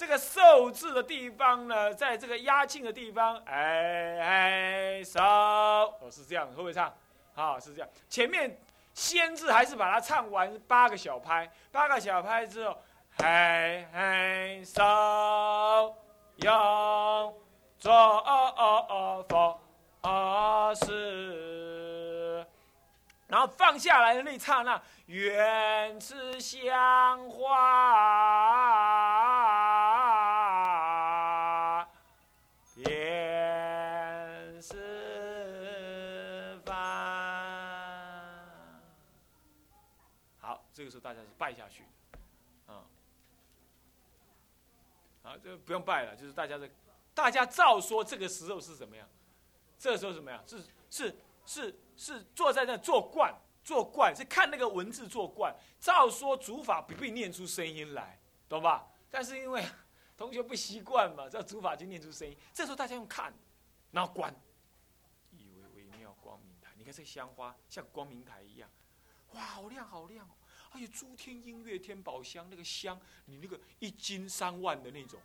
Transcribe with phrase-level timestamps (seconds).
[0.00, 6.90] 这个受字的地方呢，在这个压庆的地方，哎哎收，哦是这样，会不会唱？
[7.34, 7.88] 好是这样。
[8.08, 8.58] 前面
[8.94, 12.78] 先字还是把它唱完八个小拍，八个小拍之后，
[13.18, 15.94] 嘿嘿收，
[16.36, 17.34] 用
[17.78, 17.92] 做
[19.28, 19.60] 佛
[20.76, 22.46] 是。
[23.28, 27.48] 然后放下来的那刹那，愿此香花
[40.90, 41.84] 个时候大家是拜下去，
[42.66, 42.82] 啊、
[45.22, 46.68] 好，这不用拜了，就是大家的，
[47.14, 49.08] 大家照说这个时候是怎么样？
[49.78, 50.42] 这时候怎么样？
[50.48, 53.32] 是是是是坐在那做惯
[53.62, 55.54] 做惯，是看那个文字做惯。
[55.78, 58.88] 照说主法不必念出声音来，懂吧？
[59.08, 59.64] 但是因为
[60.18, 62.36] 同学不习惯嘛，这主法就念出声音。
[62.52, 63.32] 这时候大家用看，
[63.92, 64.34] 然后观，
[65.30, 66.72] 以为微妙光明台。
[66.76, 68.68] 你看这香花像光明台一样，
[69.34, 70.28] 哇，好亮好亮！
[70.70, 75.20] 还有诸天音乐天宝香那个香，你那个一斤三万的那种。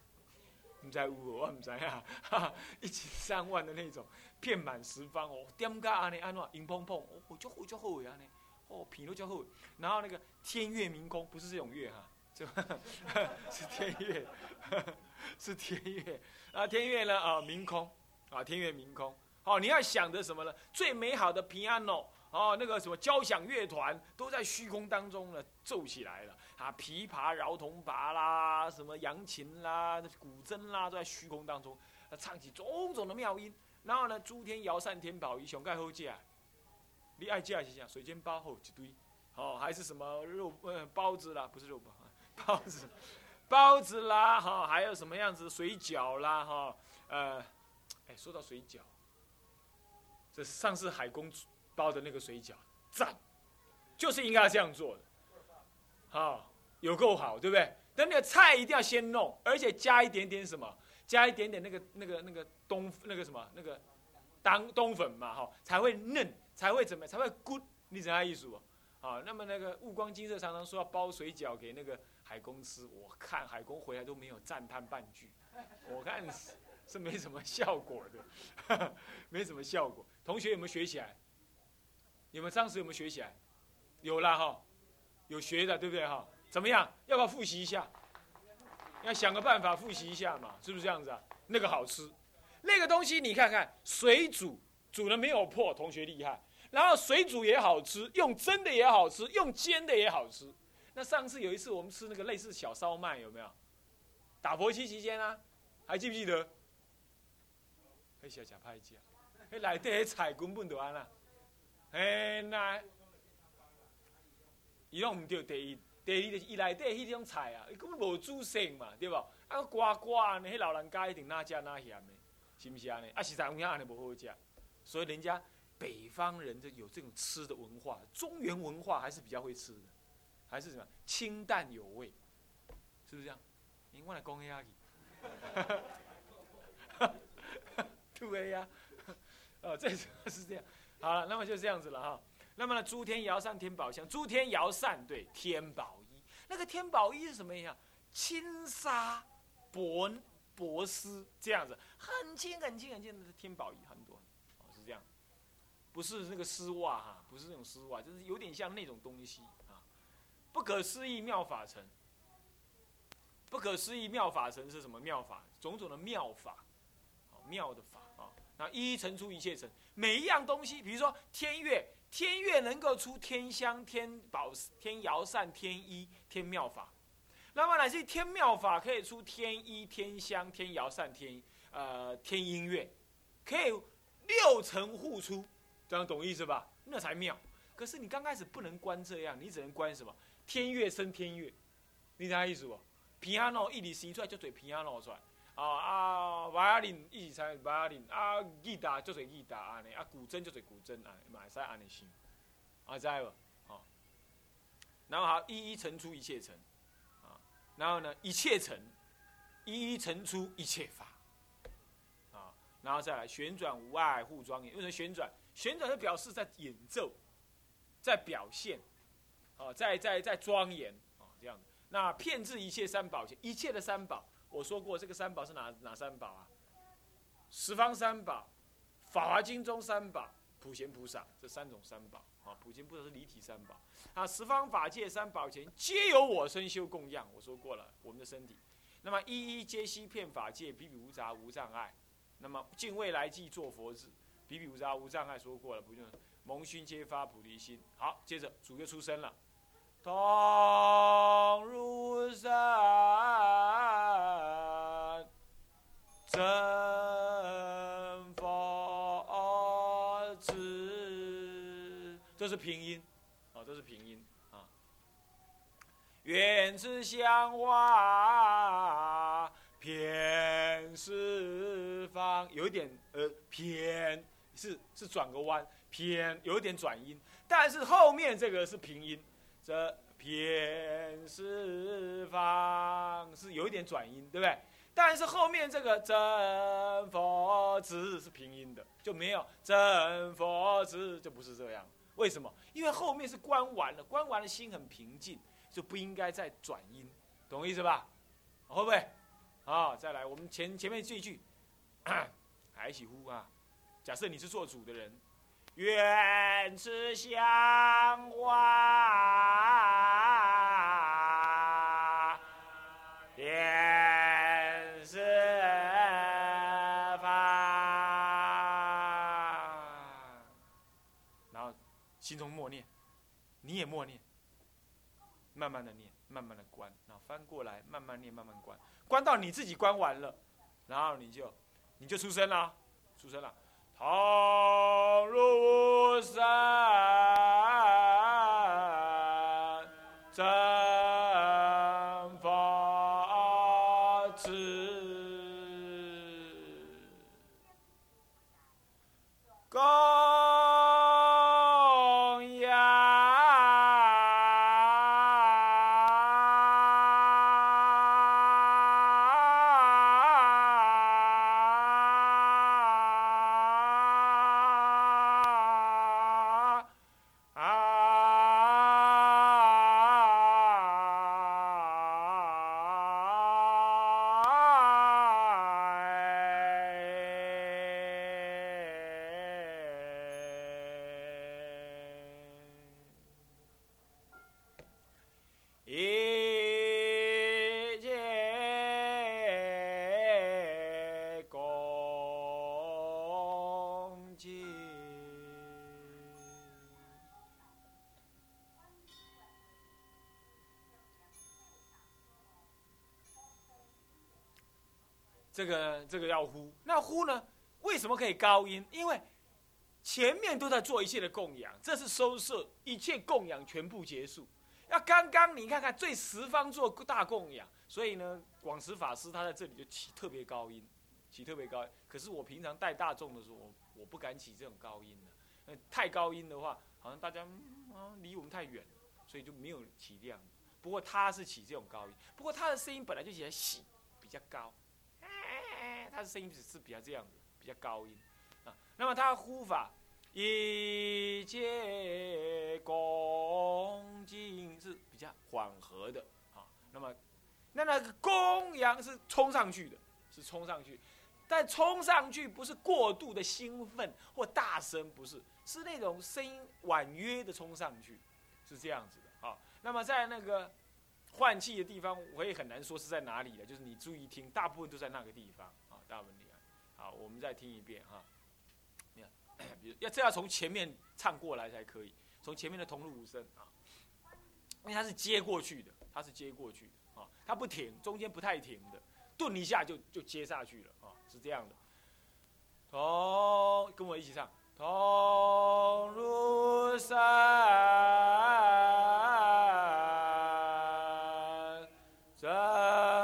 [0.82, 1.38] 唔知有无？
[1.38, 2.04] 我唔知啊，
[2.80, 4.06] 一斤三万的那种，
[4.40, 5.48] 遍满十方哦。
[5.58, 6.98] 点解安尼安怎迎碰碰？
[6.98, 8.24] 哦，就好就好呀呢。
[8.68, 9.44] 哦，品都就好。
[9.78, 12.46] 然后那个天月明空，不是这种月哈，就
[13.50, 14.28] 是天月，
[15.40, 16.22] 是天月。
[16.52, 17.90] 啊，天月呢啊，明空
[18.30, 19.16] 啊，天月明空。
[19.44, 20.54] 哦，你要想的什么呢？
[20.72, 22.06] 最美好的平安哦，
[22.36, 26.36] 哦那个什么交响乐团都在虚空当中呢奏起来了。
[26.58, 31.78] 啊，琵琶、饶铜拔啦，什么扬琴啦、古筝啦，都在虚空当中，
[32.18, 33.54] 唱起种种的妙音。
[33.84, 36.18] 然后呢，诸天摇扇天宝仪，熊盖后架，
[37.18, 37.88] 你爱架是啥？
[37.88, 38.94] 水煎包后一堆，
[39.36, 41.92] 哦，还是什么肉呃包子啦，不是肉包，
[42.46, 42.90] 包子，
[43.48, 46.76] 包子啦，哈，还有什么样子水饺啦，哈，
[47.10, 47.46] 呃，
[48.08, 48.80] 哎，说到水饺，
[50.34, 52.54] 这上次海公主包的那个水饺，
[52.90, 53.16] 赞，
[53.98, 55.04] 就是应该要这样做的。
[56.10, 57.76] 好，有够好，对不对？
[57.94, 60.78] 但那个菜一定要先弄，而且加一点点什么？
[61.06, 63.80] 加一点点那个、那个、那个冬那个什么那个
[64.42, 67.62] 当冬粉嘛，哈，才会嫩，才会怎么，才会 good。
[67.90, 68.60] 你怎样意思不？
[69.02, 75.30] 好，那么那个雾光金色常常说要包水饺给那个海公吃，我看海公回来都没有赞叹半句，
[75.90, 78.96] 我看是是没什么效果的，
[79.30, 80.04] 没什么效果。
[80.26, 81.16] 同学有没有学起来？
[82.36, 83.34] 你们当时有没有学起来？
[84.02, 84.62] 有了，哈。
[85.30, 86.28] 有学的对不对哈？
[86.50, 86.94] 怎么样？
[87.06, 87.90] 要不要复习一下？
[89.04, 91.24] 要想个办法复习一下嘛，是不是这样子啊？
[91.48, 92.12] 那个好吃，
[92.62, 94.60] 那个东西你看看，水煮
[94.92, 96.44] 煮的没有破，同学厉害。
[96.72, 100.54] 然后水煮也好吃，用蒸的也好吃，用煎的也好吃。
[100.94, 103.50] 那上次有一次我们吃那个类似小烧麦，有没有？
[104.42, 105.40] 打佛七期间啊，
[105.86, 106.46] 还记不记得？
[108.22, 108.98] 嘿，小假拍架，
[109.50, 111.08] 嘿，内底迄菜根本就安啦，
[111.96, 112.84] 嘿那。
[114.90, 119.16] 伊拢毋对，第一，第二就是伊内底迄种菜啊，伊根本无煮熟嘛，对无？
[119.48, 122.14] 啊，呱呱安尼，迄老人家一定哪食哪咸的，
[122.58, 123.10] 是毋是安尼？
[123.12, 124.34] 啊，实在有影安尼无好食，
[124.84, 125.42] 所以人家
[125.78, 129.82] 北方人就有这种吃的文化，中原文化还是比较会吃的，
[130.50, 132.14] 还是什么清淡有味，
[133.10, 133.40] 是不是这样？
[133.92, 134.70] 你我来讲一下去，
[138.30, 138.68] 对呀，
[139.62, 140.64] 哦，这是 是这样，
[141.06, 142.20] 好了，那么就这样子了哈。
[142.56, 147.78] 那么呢，诸天摇扇天宝香，诸天摇扇对天宝衣，那个天宝衣是什么呀？
[148.12, 149.24] 轻纱
[149.72, 150.12] 薄
[150.56, 154.16] 薄丝这样子，很轻很轻很轻的天宝衣很多，
[154.58, 155.00] 哦是这样，
[155.94, 159.78] 不是那个丝袜哈，不是那种丝袜，就是有点像那种东西啊。
[160.52, 161.88] 不可思议妙法成，
[163.48, 165.44] 不可思议妙法成是什么妙法？
[165.62, 166.66] 种种的妙法，
[167.48, 168.34] 妙的法啊。
[168.58, 171.86] 那一一成出一切成，每一样东西，比如说天乐。
[172.12, 174.50] 天乐能够出天香、天宝、
[174.80, 176.90] 天摇扇、天衣、天妙法，
[177.54, 181.42] 那么乃至天妙法可以出天衣、天香、天摇扇、天
[181.72, 182.90] 呃天音乐，
[183.44, 183.74] 可以
[184.28, 185.46] 六层互出，
[185.90, 186.66] 这样懂意思吧？
[186.86, 187.38] 那才妙。
[187.76, 190.16] 可是你刚开始不能关这样，你只能关什么？
[190.48, 191.54] 天乐生天乐，
[192.16, 192.80] 你啥意思不？
[193.20, 195.20] 皮亚诺一里生出来就嘴皮亚诺出来，
[195.56, 202.12] 啊啊，瓦亚林一起才瓦亚林啊，吉他就是吉他安尼，啊古筝就是古筝安尼，嘛会使安尼行，
[202.86, 203.32] 啊知无？
[203.72, 203.82] 哦，
[205.08, 206.54] 然后好一一成出一切成，
[207.24, 207.40] 啊，
[207.78, 208.78] 然后呢一切成，
[209.64, 211.08] 一一成出一切法，
[212.34, 215.32] 啊，然后再来旋转无碍护庄严，为什么旋转？
[215.54, 217.14] 旋转是表示在演奏，
[218.02, 218.78] 在表现，
[219.56, 221.70] 啊，在在在庄严，啊这样子。
[221.88, 224.28] 那骗至一切三宝一切的三宝。
[224.56, 226.48] 我说过这个三宝是哪哪三宝啊？
[227.50, 228.48] 十方三宝、
[229.12, 230.30] 法华经中三宝、
[230.62, 232.56] 普贤菩萨这三种三宝啊。
[232.62, 233.76] 普贤菩萨是离体三宝
[234.14, 234.26] 啊。
[234.26, 237.28] 十方法界三宝前皆有我身修供养。
[237.36, 238.58] 我说过了，我们的身体。
[239.02, 241.94] 那么一一皆悉遍法界，比比无杂无障碍。
[242.40, 244.10] 那么尽未来际做佛子，
[244.48, 245.38] 比比无杂无障碍。
[245.38, 246.08] 说过了，不用
[246.46, 247.84] 蒙熏皆发菩提心。
[247.98, 249.34] 好，接着主又出生了。
[250.02, 252.54] 同如山
[262.56, 263.04] 是平音，
[263.54, 264.64] 啊，这是平音啊。
[266.24, 274.24] 愿此香花遍四方，有一点呃偏，
[274.56, 279.22] 是是转个弯，偏有一点转音，但是后面这个是平音。
[279.62, 284.58] 这偏是方是有一点转音，对不对？
[284.94, 286.16] 但是后面这个真
[287.10, 291.86] 佛子是平音的，就没有真佛子就不是这样。
[292.16, 292.54] 为什么？
[292.74, 295.40] 因为后面是关完了，关完了心很平静，
[295.72, 297.10] 就不应该再转音，
[297.50, 298.08] 懂我意思吧？
[298.68, 299.08] 会不会？
[299.66, 301.42] 啊，再来，我们前前面这一句，
[302.74, 303.48] 还喜呼啊！
[304.04, 305.18] 假设你是做主的人。
[305.76, 308.54] 愿吃香花
[322.26, 322.84] 心中默念，
[323.62, 324.20] 你也默念，
[325.54, 328.76] 慢慢的念，慢慢的关，然后翻过来，慢慢念，慢慢关，
[329.08, 330.36] 关到你自己关完了，
[330.88, 331.54] 然后你就
[332.00, 332.74] 你就出生了，
[333.16, 333.54] 出生了。
[333.94, 334.08] 好
[405.56, 407.42] 这个这个要呼，那呼呢？
[407.80, 408.86] 为什么可以高音？
[408.92, 409.22] 因为
[410.04, 414.46] 前面都在做一切的供养，这是收摄一切供养全部结束。
[414.90, 420.86] 要刚刚你看看最十方做大供养，所以呢，广慈法师他在这里就起特别高音，
[421.32, 421.88] 起特别高。
[422.10, 425.18] 可是我平常带大众的时候，我我不敢起这种高音
[425.66, 427.44] 的，太高音的话，好像大家
[427.94, 428.86] 啊离我们太远，
[429.26, 430.38] 所以就没有起量。
[430.82, 433.86] 不过他是起这种高音，不过他的声音本来就起来细，
[434.20, 434.74] 比较高。
[436.16, 438.18] 他的声音是比较这样的，比较高音
[438.64, 438.74] 啊。
[438.96, 439.92] 那么他呼法
[440.32, 446.64] 一切恭敬是比较缓和的啊。
[446.94, 447.14] 那么
[447.74, 449.98] 那那个公羊是冲上去的，
[450.34, 450.98] 是冲上去，
[451.50, 458.18] 但冲上去不是过度的兴奋或大声，不是，是那种声音婉约的冲上去，
[458.66, 459.58] 是这样子的啊。
[459.82, 460.74] 那么在那个
[461.34, 465.74] 换气的地方，我也很难说是在哪里的，就是你注意听，大部分都在那个地方。
[466.08, 466.56] 大问题啊！
[466.96, 468.24] 好，我们再听一遍哈。
[469.14, 469.30] 你看，
[469.82, 473.68] 比如要这要从前面唱过来才可以，从前面的同路无声啊，
[474.84, 479.02] 因为它是接过去的，它是接过去的啊，它不停，中间不太停的，
[479.38, 481.76] 顿一下就就接下去了啊，是这样的。
[482.92, 487.18] 同，跟我一起唱，同如山。
[492.48, 493.15] 啊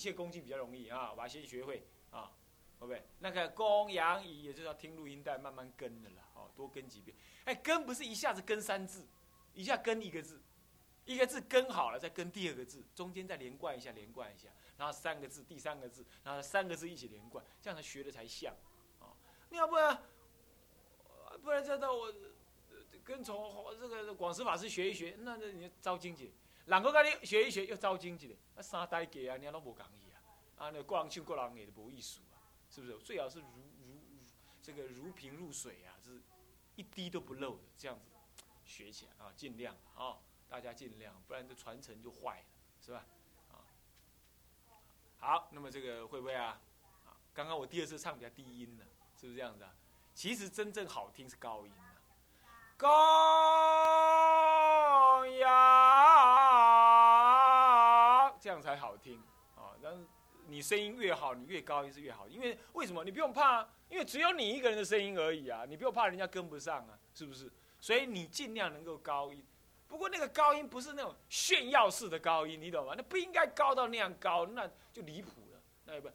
[0.00, 2.32] 一切恭敬比较容易啊，把它先学会啊，
[2.78, 3.04] 会不会？
[3.18, 7.14] 那个公羊仪，也就是要听录音带慢慢跟的了，哦，多跟几遍。
[7.44, 9.06] 哎，跟不是一下子跟三字，
[9.52, 10.40] 一下跟一个字，
[11.04, 18.54] 一个字跟好了再跟第二个字，中间再连贯一下，连贯一下，然后三个字，第三个字，然后三个字一起连贯，这样才学的才像，
[19.00, 19.12] 啊，
[19.50, 20.02] 你要不然，
[21.42, 22.10] 不然真的我
[23.04, 26.32] 跟从这个广师法师学一学，那那你招经济。
[26.66, 30.20] 人个跟你学一学又招经济的，啊三代给啊，你都无讲意啊，
[30.56, 32.38] 啊那各人唱各人的都无艺术啊，
[32.70, 32.98] 是不是？
[32.98, 33.46] 最好是如
[33.78, 33.98] 如
[34.62, 36.22] 这个如瓶入水啊，是
[36.76, 38.04] 一滴都不漏的，这样子
[38.64, 42.46] 学起来啊，尽量啊，大家尽量，不然这传承就坏了，
[42.80, 43.04] 是吧？
[43.50, 43.64] 啊，
[45.18, 46.60] 好，那么这个会不会啊？
[47.04, 48.84] 啊，刚刚我第二次唱比较低音了，
[49.16, 49.74] 是不是这样子啊？
[50.14, 51.96] 其实真正好听是高音啊，
[52.76, 52.86] 高
[55.26, 56.09] 呀。
[58.60, 59.22] 才好听
[59.56, 59.74] 啊！
[59.82, 60.04] 但是
[60.46, 62.28] 你声音越好，你越高音是越好。
[62.28, 63.04] 因为为什么？
[63.04, 65.64] 你不用怕，因为只有你一个人的声音而已啊！
[65.68, 67.50] 你不用怕人家跟不上啊，是不是？
[67.80, 69.44] 所以你尽量能够高音。
[69.86, 72.94] 不过那个高音不是那种炫耀式的高音，你懂吗？
[72.96, 75.60] 那不应该高到那样高，那就离谱了。
[75.84, 76.08] 那也不，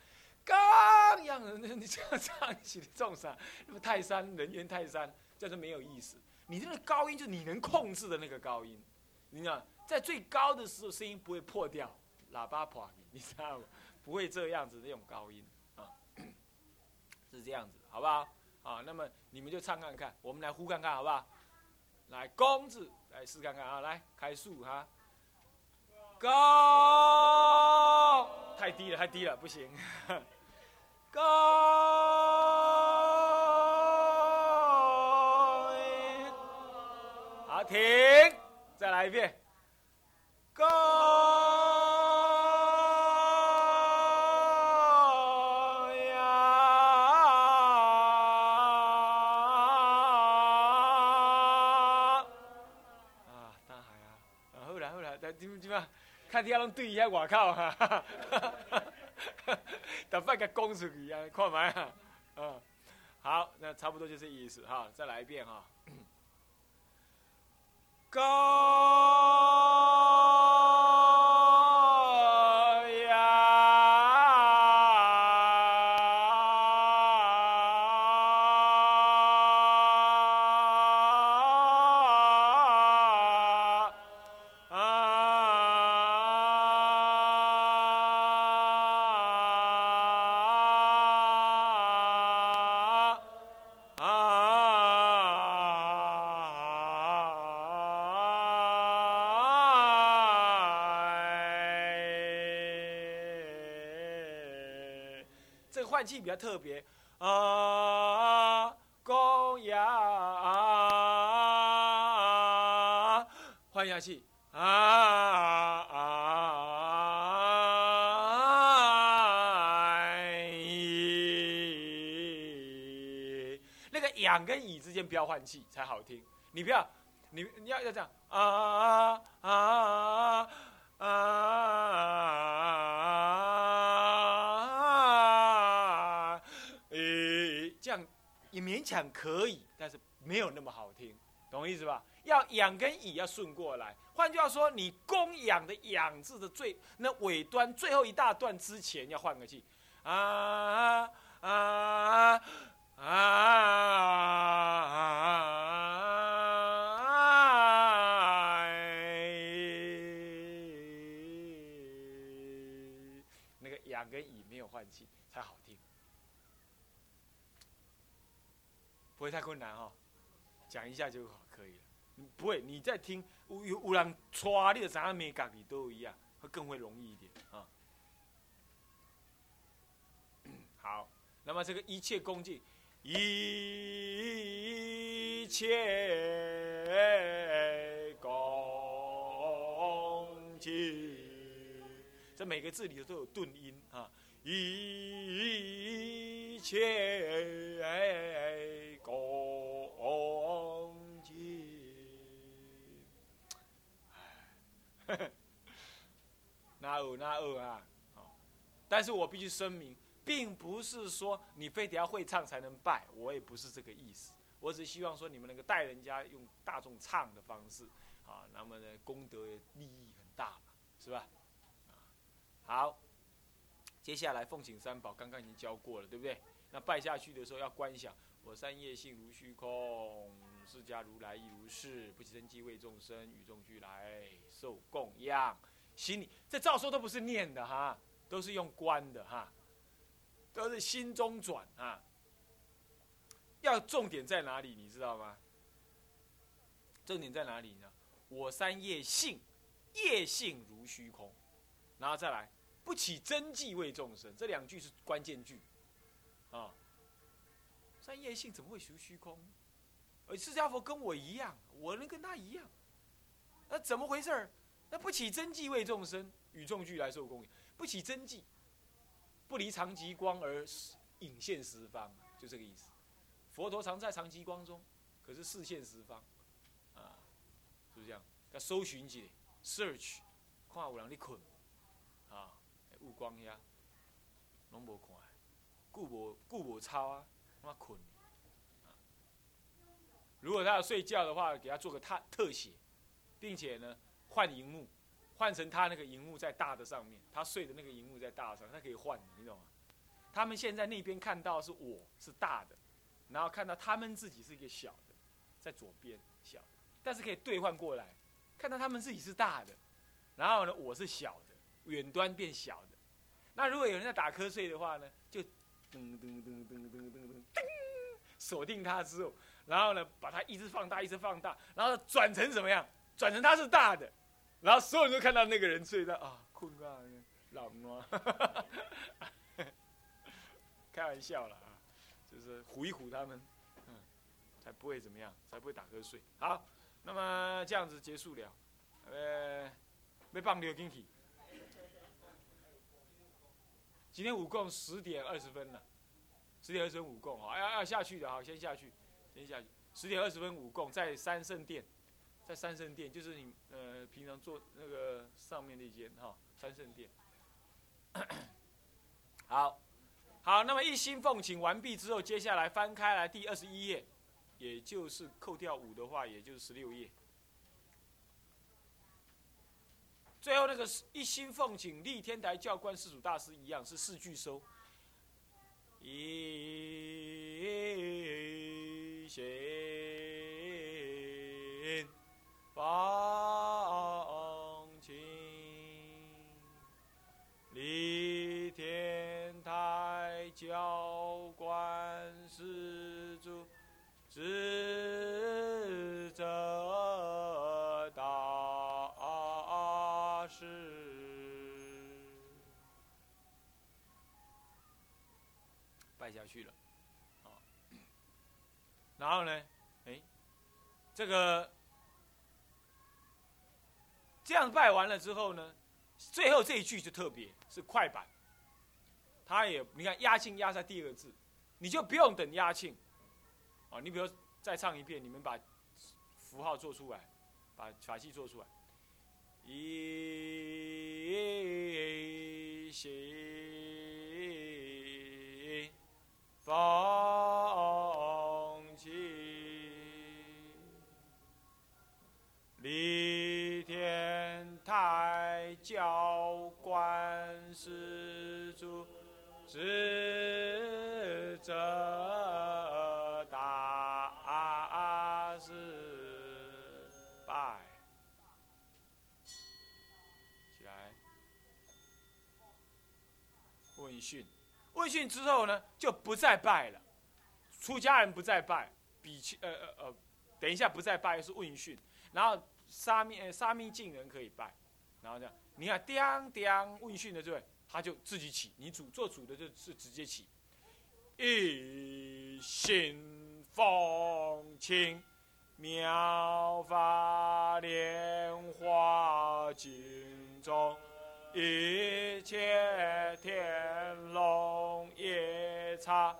[0.43, 3.37] 刚样的，那你这样唱起的重啥？
[3.67, 6.17] 那么泰山人猿泰山，这是没有意思。
[6.47, 8.81] 你这个高音就是你能控制的那个高音，
[9.29, 11.93] 你看，在最高的时候声音不会破掉。
[12.35, 13.65] 喇叭破， 你知道吗？
[14.03, 15.43] 不会这样子那种高音
[15.75, 15.87] 啊，
[17.31, 18.27] 是这样子，好不好？
[18.63, 21.25] 啊，那么你们就唱看看，我们来呼看看，好不好？
[22.09, 24.87] 来，弓子来试看看啊，来开数哈，
[26.19, 26.29] 高，
[28.57, 29.69] 太低了，太低了，不行，
[31.09, 31.21] 高，
[37.47, 37.79] 好，停，
[38.77, 39.35] 再来一遍，
[56.85, 58.03] 对伊遐外口哈，
[60.07, 61.89] 等放个公出去啊，看麦啊，
[62.35, 62.61] 嗯，
[63.23, 65.65] 好，那差不多就是意思哈，再来一遍哈，
[68.11, 68.74] 高。
[106.05, 106.83] 气比较特别
[107.17, 109.85] 啊，公啊，
[113.71, 116.25] 换下气啊啊，
[123.91, 126.87] 那个仰跟乙之间不要换气才好听，你不要，
[127.31, 130.47] 你你要要这样啊啊啊
[130.99, 132.54] 啊。
[138.55, 141.13] 也勉强可以，但是没有那么好听，
[141.51, 142.01] 懂我意思吧？
[142.23, 143.93] 要养跟乙要顺过来。
[144.13, 149.61] 换句话说，你供养的养字的最那尾端最后一大段之前要换个气，
[150.03, 151.01] 啊
[151.41, 152.39] 啊啊
[152.95, 153.05] 啊
[156.85, 157.35] 啊！
[163.59, 165.77] 那个养跟乙没有换气才好听。
[169.25, 169.91] 不会太困难哈，
[170.69, 171.77] 讲一下就好可以了。
[172.37, 177.67] 不会，你在听有有人抓你的啥美感，你都一样，会更会容易一点啊。
[180.77, 181.09] 好，
[181.43, 182.61] 那么这个一切恭敬，
[183.01, 185.75] 一切
[188.21, 188.29] 恭
[190.59, 191.17] 敬，
[192.35, 194.07] 这每个字里头都有顿音啊，
[194.43, 197.64] 一切。
[206.95, 207.81] 哪有哪有啊？
[208.87, 214.33] 但是我必须声明，并不是说你非得要会唱才能拜，我也不是这个意思。
[214.59, 217.85] 我只希望说你们能够带人家用大众唱的方式，
[218.25, 221.27] 啊，那么呢，功德利益很大嘛，是吧？
[221.87, 221.93] 啊
[222.65, 222.97] 好。
[224.01, 226.39] 接下来奉请三宝，刚刚已经教过了，对不对？
[226.71, 230.31] 那拜下去的时候要观想，我三业性如虚空，
[230.67, 235.57] 释迦如来亦如是，不生机为众生，与众俱来受供养。
[235.95, 237.97] 心里这照说都不是念的哈，
[238.27, 239.51] 都是用观的哈，
[240.53, 242.01] 都是心中转啊。
[243.61, 244.75] 要重点在哪里？
[244.75, 245.37] 你知道吗？
[247.05, 247.91] 重点在哪里呢？
[248.27, 249.39] 我三业性，
[249.93, 251.33] 业性如虚空，
[251.97, 252.49] 然后再来。
[252.83, 255.59] 不起真迹为众生，这两句是关键句，
[256.51, 256.71] 啊，
[257.99, 259.39] 三业性怎么会属虚空？
[260.27, 262.69] 而释迦佛跟我一样，我能跟他一样，
[263.69, 264.51] 那怎么回事儿？
[264.95, 268.45] 那不起真迹为众生，与众俱来受供养，不起真迹，
[269.45, 270.65] 不离常极光而
[271.19, 272.87] 隐现十方，就这个意思。
[273.51, 274.81] 佛陀常在常极光中，
[275.21, 276.23] 可是视现十方，
[276.93, 277.19] 啊，
[277.93, 278.21] 是不是这样？
[278.53, 279.19] 要搜寻者
[279.65, 280.19] ，search，
[280.73, 281.37] 看有人在困，
[282.29, 282.53] 啊。
[283.01, 283.53] 悟光遐，
[284.71, 285.09] 拢无看，
[285.91, 287.25] 故无故无操啊，
[287.61, 287.99] 他困。
[290.39, 292.71] 如果他要睡觉的话，给他做个特特写，
[293.41, 293.97] 并且呢，
[294.35, 294.85] 换荧幕，
[295.37, 299.63] 换成他那个荧幕在大的上面，他睡的那个荧幕在大上，他可以换，你懂吗？
[300.33, 302.75] 他们现在那边看到是我是大的，
[303.29, 305.15] 然后看到他们自己是一个小的，
[305.61, 306.59] 在左边小，
[307.01, 308.13] 但是可以兑换过来，
[308.57, 309.73] 看到他们自己是大的，
[310.35, 311.55] 然后呢，我是小的，
[311.85, 312.97] 远端变小的。
[313.53, 315.47] 那如果有人在打瞌睡的话呢，就噔
[315.93, 317.41] 噔噔噔噔噔噔噔，
[318.37, 319.33] 锁定他之后，
[319.65, 322.85] 然后呢，把它一直放大，一直放大，然后转成怎么样？
[323.15, 324.11] 转成他是大的，
[324.65, 326.97] 然后所有人都看到那个人睡在啊，困啊，
[327.51, 328.65] 老啊，
[330.91, 331.77] 开玩笑了啊，
[332.25, 333.39] 就是唬一唬他们，
[333.87, 333.93] 嗯，
[334.59, 336.19] 才不会怎么样，才不会打瞌睡。
[336.39, 336.65] 好，
[337.03, 338.51] 那么这样子结束了，
[339.05, 339.71] 呃，
[340.31, 341.05] 没放流进去。
[344.11, 345.83] 今天五共十点二十分了，
[346.63, 348.91] 十点二十分五共啊，要要下去的哈，先下去，
[349.31, 349.67] 先下去。
[349.93, 351.85] 十点二十分五共在三圣殿，
[352.47, 357.09] 在三圣殿就是你呃平常坐那个上面那间哈，三圣殿。
[359.47, 359.81] 好，
[360.43, 364.05] 好，那么一心奉请完毕之后，接下来翻开来第二十一页，
[364.59, 367.09] 也就是扣掉五的话，也就是十六页。
[370.39, 374.61] 最后那个一心奉请立天台教官世祖大师一样是四句收，
[375.99, 376.85] 一
[379.27, 379.43] 心
[382.75, 382.83] 奉
[384.99, 385.15] 请
[387.71, 393.65] 立天台教官世主
[394.29, 396.43] 智者。
[406.17, 406.73] 拜下去了，
[407.43, 407.51] 啊，
[409.19, 409.61] 然后呢，
[410.05, 410.19] 哎，
[411.13, 411.69] 这个
[414.45, 415.73] 这样拜完了之后呢，
[416.17, 418.25] 最后这一句就特别是快板，
[419.43, 421.33] 他也你看压庆压在第二个字，
[421.79, 422.95] 你就不用等压庆，
[423.89, 424.29] 啊，你比如
[424.61, 425.59] 再唱一遍，你们把
[426.37, 427.27] 符号做出来，
[427.75, 428.67] 把法器做出来，
[429.65, 429.73] 一
[432.91, 433.33] 心。
[436.61, 436.73] 放
[438.97, 439.11] 弃，
[442.77, 443.54] 立
[444.85, 449.07] 太教观世主，
[449.67, 451.73] 智者
[453.49, 457.09] 大师
[457.47, 457.79] 拜，
[459.43, 459.55] 起
[460.83, 461.11] 来，
[463.97, 464.45] 问讯。
[464.93, 467.01] 问讯之后呢，就不再拜了。
[467.81, 470.15] 出家人不再拜，比丘呃呃呃，
[470.59, 471.97] 等一下不再拜是问讯，
[472.33, 472.61] 然后
[472.95, 474.73] 沙弥沙弥净人可以拜，
[475.21, 476.15] 然后这样，你看叮
[476.53, 480.47] 叮问讯的这位，他就自己起，你主做主的就是直接起。
[481.37, 485.21] 一心奉请
[485.75, 490.95] 妙法莲花经中。
[491.53, 496.33] 一切天龙夜叉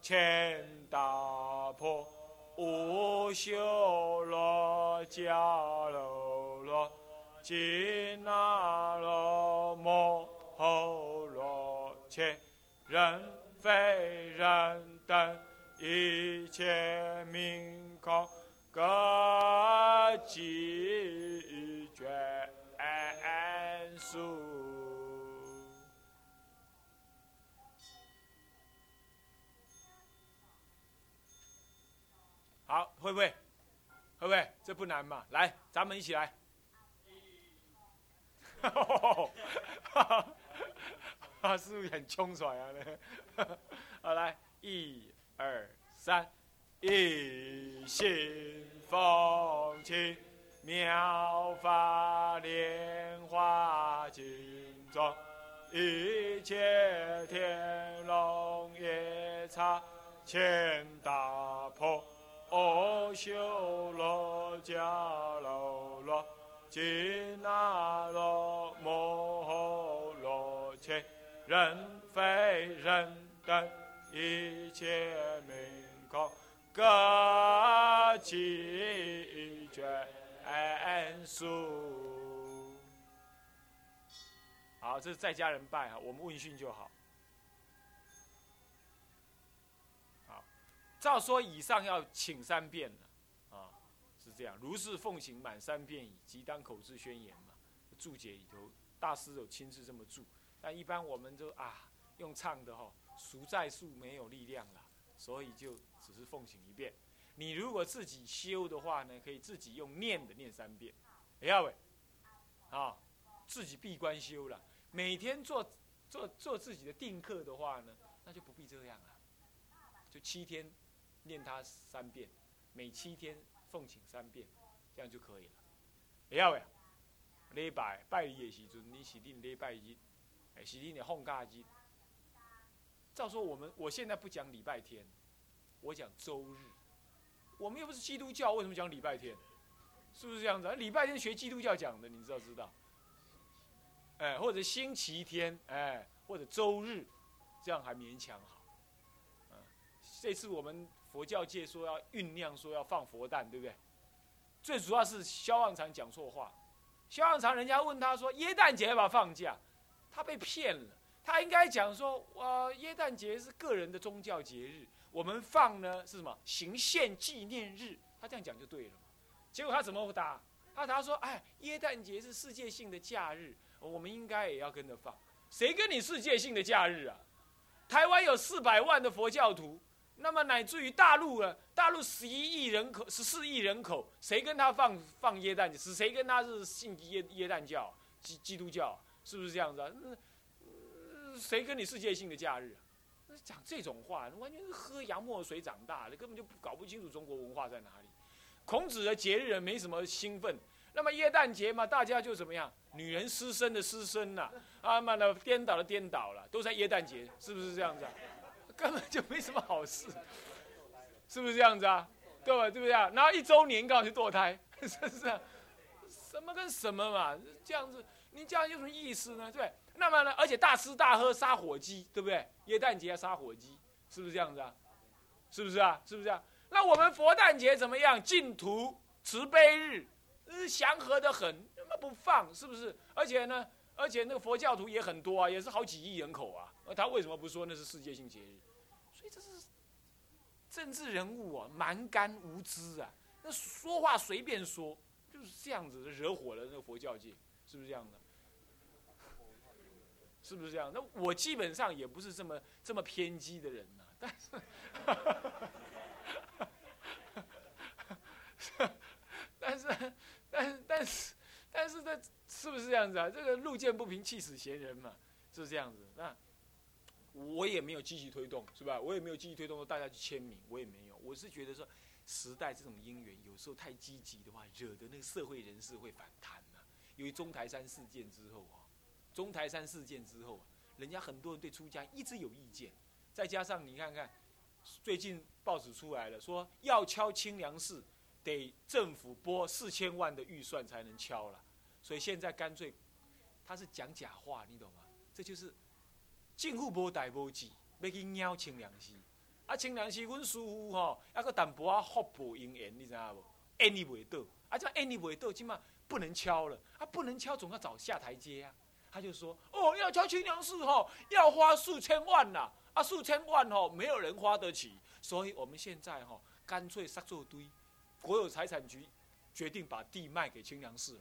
[0.00, 2.06] 千大婆
[2.60, 6.92] 无修罗迦楼罗
[7.40, 7.56] 紧
[8.22, 12.22] 那罗摩诃罗伽
[12.86, 13.18] 人
[13.58, 13.70] 非
[14.36, 15.38] 人等
[15.78, 18.28] 一切名空
[18.70, 18.82] 各
[20.26, 22.04] 具觉
[23.96, 24.69] 数。
[32.70, 33.26] 好，会不会？
[34.20, 34.48] 会不会？
[34.62, 36.32] 这不难嘛，来，咱们一起来。
[38.62, 40.26] 哈哈哈哈
[41.42, 41.56] 哈！
[41.56, 42.68] 是不是很冲爽啊？
[44.00, 46.30] 好来，一二三，
[46.78, 50.16] 一心风清，
[50.62, 55.12] 妙法莲花金中，
[55.72, 59.82] 一切天龙夜叉
[60.24, 62.04] 千大破。
[62.50, 66.26] 阿修罗迦楼罗，
[66.68, 71.02] 紧那罗摩诃罗伽。
[71.46, 73.70] 人非人等
[74.12, 75.14] 一切
[75.46, 75.56] 名
[76.08, 76.28] 空，
[76.72, 76.82] 各
[78.18, 82.76] 其眷属。
[84.80, 86.72] 好，这是在家人拜哈，我们问讯就。
[86.72, 86.90] 好，
[91.00, 93.72] 照说以上要请三遍了，啊，
[94.22, 94.56] 是这样。
[94.60, 97.54] 如是奉行满三遍已，即当口字宣言嘛。
[97.98, 100.24] 注解里头，大师有亲自这么注。
[100.60, 104.84] 但一般我们就啊用唱的哈，熟在数没有力量了，
[105.16, 106.92] 所以就只是奉行一遍。
[107.36, 110.94] 你如果自己修的话呢，可以自己用念的念三遍，
[111.40, 111.74] 要喂，
[112.70, 112.98] 啊，
[113.46, 114.60] 自己闭关修了。
[114.90, 115.70] 每天做
[116.10, 119.16] 做做自己的定课的话呢，那就不必这样了，
[120.10, 120.70] 就七天
[121.24, 122.28] 念它三遍，
[122.72, 123.36] 每七天
[123.70, 124.46] 奉请三遍，
[124.94, 125.50] 这样就可以了。
[126.28, 126.62] 你要不要，
[127.52, 129.96] 礼拜拜日的时阵，你是定礼拜日。
[130.56, 131.62] 哎，是你的放假日。
[133.14, 135.04] 照说我们，我现在不讲礼拜天，
[135.80, 136.58] 我讲周日。
[137.58, 139.36] 我们又不是基督教，为什么讲礼拜天？
[140.12, 140.68] 是不是这样子？
[140.76, 142.72] 礼拜天学基督教讲的，你知道知道？
[144.18, 147.06] 哎，或者星期天，哎，或者周日，
[147.62, 148.62] 这样还勉强好。
[149.50, 149.58] 嗯，
[150.20, 153.74] 这次我们佛教界说要酝酿，说要放佛诞，对不对？
[154.62, 156.52] 最主要是萧望长讲错话。
[157.08, 159.56] 萧望长人家问他说：“耶诞节要不要放假？”
[160.12, 160.86] 他被骗了，
[161.24, 168.96] 他应该讲说，呃，耶诞节是个人的宗教节日，我们放呢是什么行宪纪念日，他这样讲就对了嘛。
[169.50, 170.40] 结果他怎么答？
[170.74, 175.16] 他答说，哎，耶诞节是世界性的假日，我们应该也要跟着放。
[175.48, 177.16] 谁跟你世界性的假日啊？
[177.88, 179.80] 台湾有四百万的佛教徒，
[180.20, 185.76] 那么乃至于大陆啊，大陆十一亿人口，十四亿人口，谁跟他放放耶诞节？
[185.76, 188.98] 是谁跟他是信耶耶诞教，基基督教？
[189.24, 189.90] 是不是这样子啊？
[191.38, 192.76] 谁跟你世界性的假日？
[193.44, 198.08] 讲这种话，完全是喝洋墨水长大的，根本就搞不清楚中国文化在哪里。
[198.66, 200.54] 孔子的节日没什么兴奋，
[200.92, 202.70] 那么耶诞节嘛，大家就怎么样？
[202.94, 204.50] 女人失身的失身呐，
[204.82, 208.10] 啊嘛的颠倒的颠倒了，都在耶诞节，是不是这样子啊？
[208.80, 210.06] 根本就没什么好事，
[211.28, 212.08] 是不是这样子啊？
[212.42, 212.70] 对吧？
[212.70, 213.10] 对不对啊？
[213.14, 215.40] 然后一周年刚好去堕胎， 是不是？
[216.08, 217.38] 什么跟什么嘛？
[217.62, 218.02] 这样子。
[218.32, 219.50] 你这样有什么意思呢？
[219.52, 220.32] 对，那么呢？
[220.38, 222.48] 而且大吃大喝杀火鸡，对不对？
[222.66, 223.76] 耶诞节杀火鸡，
[224.08, 224.72] 是不是这样子啊？
[225.50, 226.00] 是不是啊？
[226.06, 226.42] 是不是啊？
[226.70, 228.22] 那我们佛诞节怎么样？
[228.22, 230.06] 净土慈悲日，
[230.68, 232.54] 祥和的很，那么不放？
[232.54, 232.96] 是不是？
[233.14, 233.66] 而且呢？
[233.96, 236.72] 而且那个佛教徒也很多啊，也是好几亿人口啊。
[236.96, 238.58] 他为什么不说那是世界性节日？
[240.70, 244.96] 政治人物啊，蛮干无知啊，那说话随便说，
[245.32, 247.34] 就是这样子惹火了那个佛教界。
[247.66, 248.18] 是不是这样的？
[250.42, 250.90] 是不是这样？
[250.92, 254.50] 那我基本上也不是这么这么偏激的人呐，但是，
[259.60, 260.12] 但是，
[260.50, 261.34] 但是，但是，
[261.70, 263.30] 但是，这是不是这样子啊？
[263.30, 265.14] 这个路见不平，气死闲人嘛，
[265.52, 266.04] 是不是这样子。
[266.16, 266.36] 那
[267.32, 269.00] 我也没有积极推动，是吧？
[269.00, 271.16] 我也没有积极推动说大家去签名，我也没有。
[271.18, 271.86] 我是觉得说，
[272.26, 276.80] 时代这种因缘，有时候太积极的话，惹得那个社会人士会反弹嘛。
[277.16, 278.88] 因为中台山事件之后啊，
[279.34, 280.64] 中台山事件之后啊，
[280.96, 282.90] 人家很多人对出家一直有意见，
[283.32, 284.30] 再加上你看看，
[285.02, 288.02] 最近报纸出来了，说要敲清凉寺，
[288.42, 291.62] 得政府拨四千万的预算才能敲了，
[292.02, 292.94] 所以现在干脆，
[293.66, 295.04] 他是讲假话，你懂吗？
[295.34, 295.74] 这就是
[296.60, 297.68] 政府无代无志，
[298.00, 299.14] 要去鸟清凉寺，
[299.64, 303.42] 啊清凉寺阮师傅吼，还个淡薄啊福报因缘，你知影无？
[303.78, 305.80] 缘伊未到，啊这缘伊未到，即嘛。
[306.06, 308.74] 不能敲了，啊不能敲，总要找下台阶啊。
[309.10, 314.98] 他就说：“哦，要敲清凉寺吼，要花数千万呐，啊，数千万吼，没有人花得起。
[315.22, 317.70] 所以我们现在吼，干脆杀做堆，
[318.20, 319.08] 国有财产局
[319.54, 321.16] 决定把地卖给清凉寺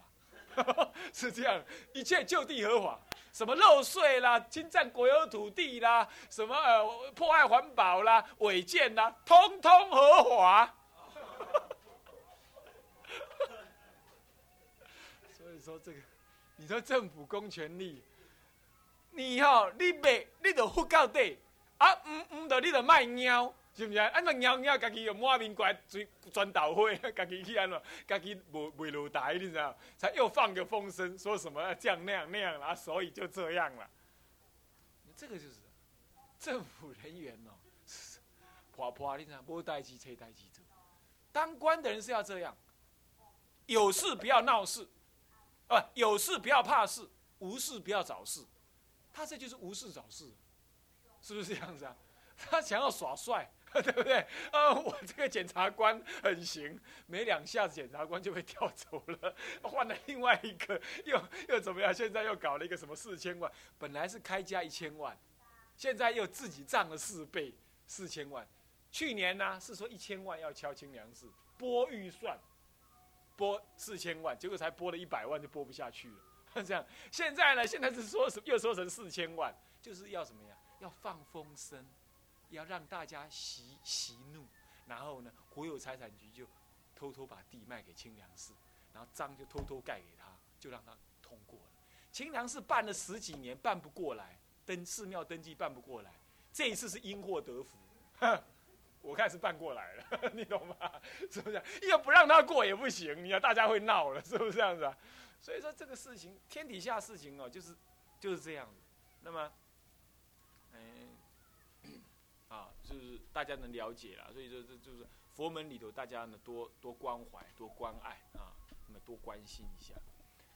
[0.56, 2.99] 了， 是这样，一切就地合法，
[3.32, 10.76] 什么漏税啦，侵占国有土地啦，什么呃破坏环保啦，违建啦，通通合法。
[15.38, 16.00] ”所以说这个，
[16.58, 18.04] 你说政府公权力，
[19.12, 21.39] 你吼，你别，你就付到底，
[21.78, 23.99] 啊，唔唔的，你就卖猫，是不是？
[23.99, 29.77] 啊，那猫猫家己用满面怪专专导会，家 己去安怎，家己不不露台，你知道？
[29.97, 33.89] 才又放个风声，说什么这样那样那样啊，所以就这样了。
[35.15, 35.55] 这个就是
[36.39, 37.51] 政府人员哦，
[38.75, 39.41] 破破，你知道？
[39.47, 40.63] 无代志，切代志做。
[41.32, 42.55] 当官的人是要这样，
[43.65, 44.88] 有事不要闹事，
[45.67, 47.08] 啊，有事不要怕事，
[47.39, 48.43] 无事不要找事。
[49.13, 50.32] 他这就是无事找事，
[51.21, 51.95] 是不是这样子啊？
[52.38, 53.51] 他想要耍帅，
[53.84, 54.25] 对不对？
[54.51, 61.93] 啊，我这个检察官很行，没两下子检察官就被调走了， 换了另外一个，又又怎么样？
[61.93, 63.51] 现在又搞了一个什么四千万？
[63.77, 65.15] 本来是开价一千万，
[65.75, 67.53] 现在又自己涨了四倍，
[67.86, 68.47] 四千万。
[68.91, 71.27] 去年呢是说一千万要敲清粮食，
[71.58, 72.36] 拨预算，
[73.38, 76.15] 拨四千万，结果才拨了一百万就拨不下去了。
[76.65, 77.67] 这样，现在呢？
[77.67, 80.55] 现在是说又说成四千万，就是要什么呀？
[80.79, 81.86] 要放风声，
[82.49, 84.45] 要让大家息息怒，
[84.85, 86.45] 然后呢，国有财产局就
[86.95, 88.53] 偷偷把地卖给清凉寺，
[88.93, 90.25] 然后章就偷偷盖给他，
[90.59, 91.65] 就让他通过了。
[92.12, 96.12] 清凉寺办了十几年，办不过来，登寺庙登记办不过来，
[96.51, 97.77] 这一次是因祸得福，
[99.01, 100.75] 我看是办过来了， 你懂吗？
[101.31, 101.62] 是不是？
[101.88, 104.97] 要不让他过也不行，你要大家会闹了，是不是这样子啊？
[105.39, 107.73] 所以说这个事情，天底下事情哦，就是
[108.19, 108.81] 就是这样子。
[109.21, 109.51] 那么，
[110.73, 112.01] 嗯，
[112.49, 114.34] 啊，就是大家能了解了。
[114.34, 118.56] 所以说，这就是佛门里头，大家呢多多关怀、多关爱啊，
[118.88, 119.93] 那么多关心一下。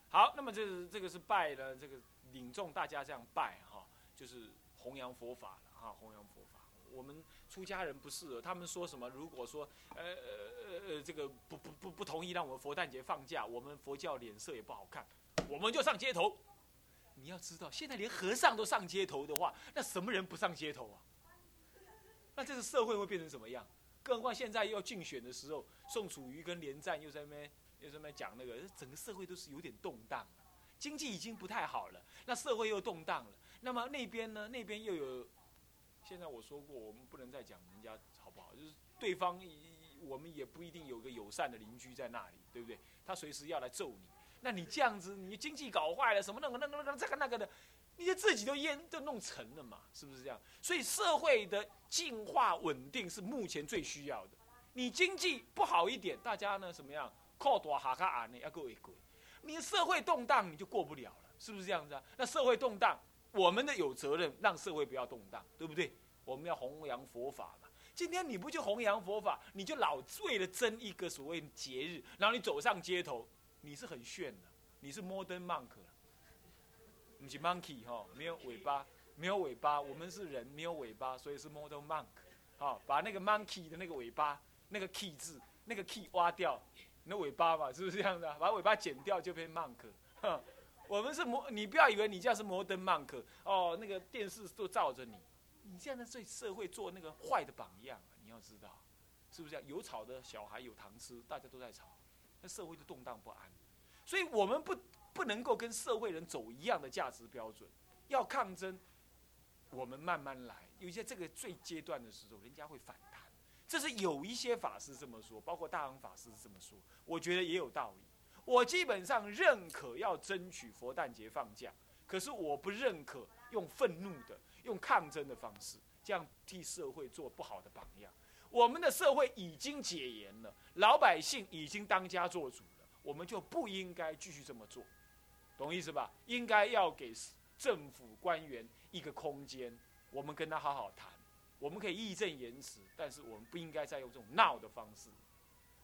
[0.10, 1.98] 好，那么这是这个是拜呢，这个
[2.32, 6.60] 领众大家这样拜哈，就是弘扬佛法了哈，弘扬佛法。
[6.92, 9.10] 我们出家人不是，他们说什么？
[9.10, 15.04] 如果说，呃呃呃，这个不不不不同意让我们佛诞节放假，我们佛教脸色也不好看，
[15.50, 16.38] 我们就上街头。
[17.16, 20.98] 你要知道，现在连和尚都上街头的话，那什么人不上街头啊？
[22.36, 23.66] 那这个社会会变成什么样？
[24.02, 30.28] 更何况现在要竞选的时候，宋楚瑜跟连战又在那边又在那边讲那个，整个社会都是有点动荡，
[30.78, 33.32] 经济已经不太好了，那社会又动荡了。
[33.62, 34.48] 那么那边呢？
[34.48, 35.28] 那边又有。
[36.06, 39.40] 现在我说过，我们不能再讲人家好不好，就是对方，
[40.02, 42.78] 我们也不一定有个友善的邻居在那里，对不对？
[43.06, 44.06] 他随时要来揍你，
[44.42, 47.50] 那你这样子，你经济搞坏了，什么那个那个那个这个那个的，
[47.98, 50.40] 你就自己都淹都弄沉了嘛，是不是这样？
[50.62, 54.32] 所以社会的进化稳定是目前最需要的。
[54.74, 57.12] 你经济不好一点，大家呢什么样？
[57.38, 58.94] 靠多哈卡啊，你要过一过。
[59.42, 62.04] 你社会动荡，你就过不了了，是不是这样子啊？
[62.18, 63.00] 那社会动荡。
[63.32, 65.92] 我们的有责任让社会不要动荡，对不对？
[66.24, 67.68] 我们要弘扬佛法嘛。
[67.96, 73.28] 今天你不去弘扬佛法，你就老为了争一个所谓节日，然后你走上街头，
[73.62, 74.48] 你是很炫的，
[74.82, 75.68] 你是 modern monk，
[77.24, 82.06] 不是 monkey 哈，没有尾巴，没有尾巴，我们是人，没有尾巴，所以是 modern monk，
[82.58, 86.62] 好，把那个 monkey 的那个尾巴，那个 key 字，那个 key 挖掉，
[87.06, 88.34] 那尾巴嘛，是不是这样的？
[88.36, 89.78] 把尾巴剪掉就变 monk，
[90.22, 90.44] 哼。
[90.90, 95.16] 我们是摩，你不要以为你这样是 modem monkey 哦，那个电视都照着你，
[95.64, 98.78] 你这样的对社会做那个坏的榜样，你要知道，
[99.32, 99.66] 是不是这样？
[99.68, 101.98] 有吵的小孩有糖吃，大家都在吵，
[102.42, 103.40] 那社会就动荡不安。
[104.06, 104.76] 所以我们不
[105.14, 107.70] 不能够跟社会人走一样的价值标准，
[108.08, 108.80] 要抗争，
[109.70, 110.56] 我们慢慢来。
[110.80, 113.22] 有些这个最阶段的时候，人家会反弹，
[113.68, 118.04] 这是有一些法师这么说，包括大行法师这么说，我觉得也有道理。
[118.44, 121.72] 我基本上认可要争取佛诞节放假，
[122.06, 128.12] 可是我不认可用愤怒的、用抗争的方式，这样替社会做不好的榜样。
[128.50, 134.84] 我们的社会已经解严了，老百姓已经当家做主了，我们就不应该继续这么做，
[135.64, 136.12] 懂意思吧？
[136.26, 137.14] 应该要给
[137.58, 139.72] 政府官员一个空间，
[140.12, 141.10] 我们跟他好好谈，
[141.58, 145.10] 我们可以义正言辞，但是我们不应该再用这种闹的方式。